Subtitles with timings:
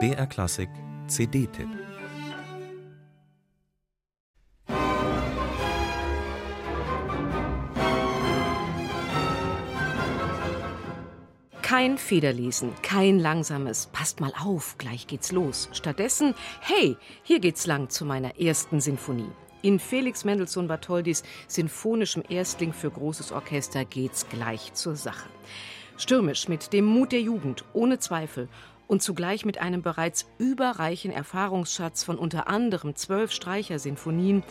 [0.00, 0.68] BR Klassik
[1.06, 1.68] CD-Tipp
[11.62, 15.68] Kein Federlesen, kein langsames, passt mal auf, gleich geht's los.
[15.72, 19.30] Stattdessen, hey, hier geht's lang zu meiner ersten Sinfonie.
[19.62, 25.28] In Felix Mendelssohn Bartholdis sinfonischem Erstling für großes Orchester geht's gleich zur Sache.
[25.96, 28.48] Stürmisch, mit dem Mut der Jugend, ohne Zweifel
[28.86, 34.42] und zugleich mit einem bereits überreichen Erfahrungsschatz von unter anderem zwölf Streichersinfonien,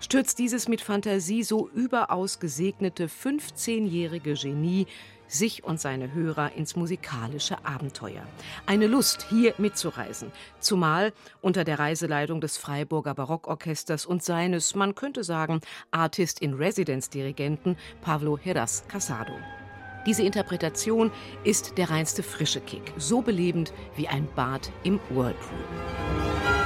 [0.00, 4.86] stürzt dieses mit Fantasie so überaus gesegnete 15-jährige Genie
[5.26, 8.26] sich und seine Hörer ins musikalische Abenteuer.
[8.66, 15.22] Eine Lust, hier mitzureisen, zumal unter der Reiseleitung des Freiburger Barockorchesters und seines, man könnte
[15.22, 15.60] sagen,
[15.92, 19.34] Artist-in-Residence-Dirigenten Pablo Heras Casado.
[20.06, 21.10] Diese Interpretation
[21.44, 26.59] ist der reinste frische Kick, so belebend wie ein Bad im Whirlpool.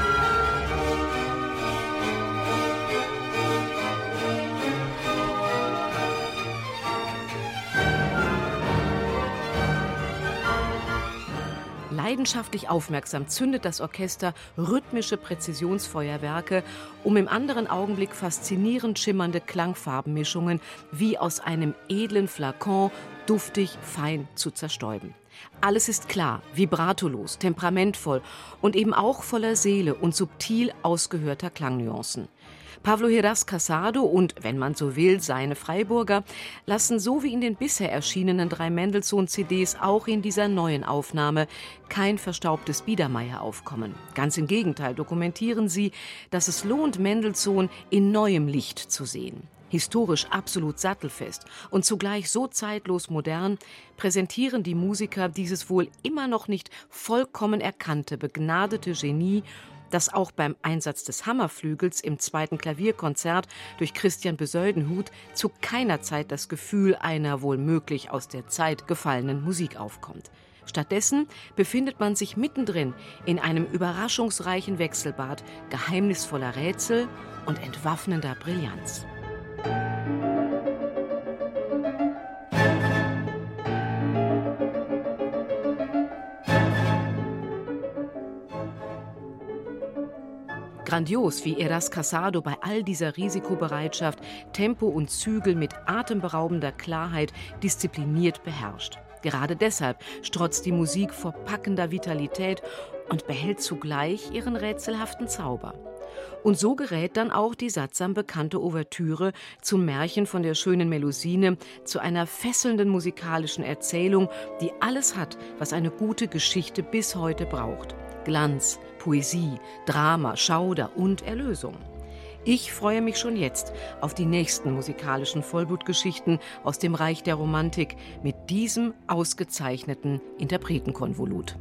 [11.96, 16.62] Leidenschaftlich aufmerksam zündet das Orchester rhythmische Präzisionsfeuerwerke,
[17.04, 20.60] um im anderen Augenblick faszinierend schimmernde Klangfarbenmischungen
[20.92, 22.90] wie aus einem edlen Flakon
[23.26, 25.14] duftig fein zu zerstäuben.
[25.60, 28.22] Alles ist klar, vibratolos, temperamentvoll
[28.60, 32.28] und eben auch voller Seele und subtil ausgehörter Klangnuancen.
[32.82, 36.24] Pablo Heras Casado und, wenn man so will, seine Freiburger
[36.66, 41.46] lassen so wie in den bisher erschienenen drei Mendelssohn-CDs auch in dieser neuen Aufnahme
[41.88, 43.94] kein verstaubtes Biedermeier aufkommen.
[44.14, 45.92] Ganz im Gegenteil dokumentieren sie,
[46.30, 52.46] dass es lohnt, Mendelssohn in neuem Licht zu sehen historisch absolut sattelfest und zugleich so
[52.46, 53.58] zeitlos modern,
[53.96, 59.42] präsentieren die Musiker dieses wohl immer noch nicht vollkommen erkannte, begnadete Genie
[59.90, 63.46] das auch beim Einsatz des Hammerflügels im zweiten Klavierkonzert
[63.78, 69.42] durch Christian Besoldenhut zu keiner Zeit das Gefühl einer wohl möglich aus der Zeit gefallenen
[69.42, 70.30] Musik aufkommt.
[70.66, 72.94] Stattdessen befindet man sich mittendrin
[73.26, 77.08] in einem überraschungsreichen Wechselbad geheimnisvoller Rätsel
[77.46, 79.06] und entwaffnender Brillanz.
[90.94, 94.20] Grandios, wie Eras Casado bei all dieser Risikobereitschaft
[94.52, 97.32] Tempo und Zügel mit atemberaubender Klarheit
[97.64, 98.98] diszipliniert beherrscht.
[99.20, 102.62] Gerade deshalb strotzt die Musik vor packender Vitalität
[103.08, 105.74] und behält zugleich ihren rätselhaften Zauber.
[106.44, 109.32] Und so gerät dann auch die sattsam bekannte Ouvertüre
[109.62, 114.28] zum Märchen von der schönen Melusine zu einer fesselnden musikalischen Erzählung,
[114.60, 117.96] die alles hat, was eine gute Geschichte bis heute braucht.
[118.24, 121.76] Glanz, Poesie, Drama, Schauder und Erlösung.
[122.46, 127.96] Ich freue mich schon jetzt auf die nächsten musikalischen Vollblutgeschichten aus dem Reich der Romantik
[128.22, 131.58] mit diesem ausgezeichneten Interpretenkonvolut.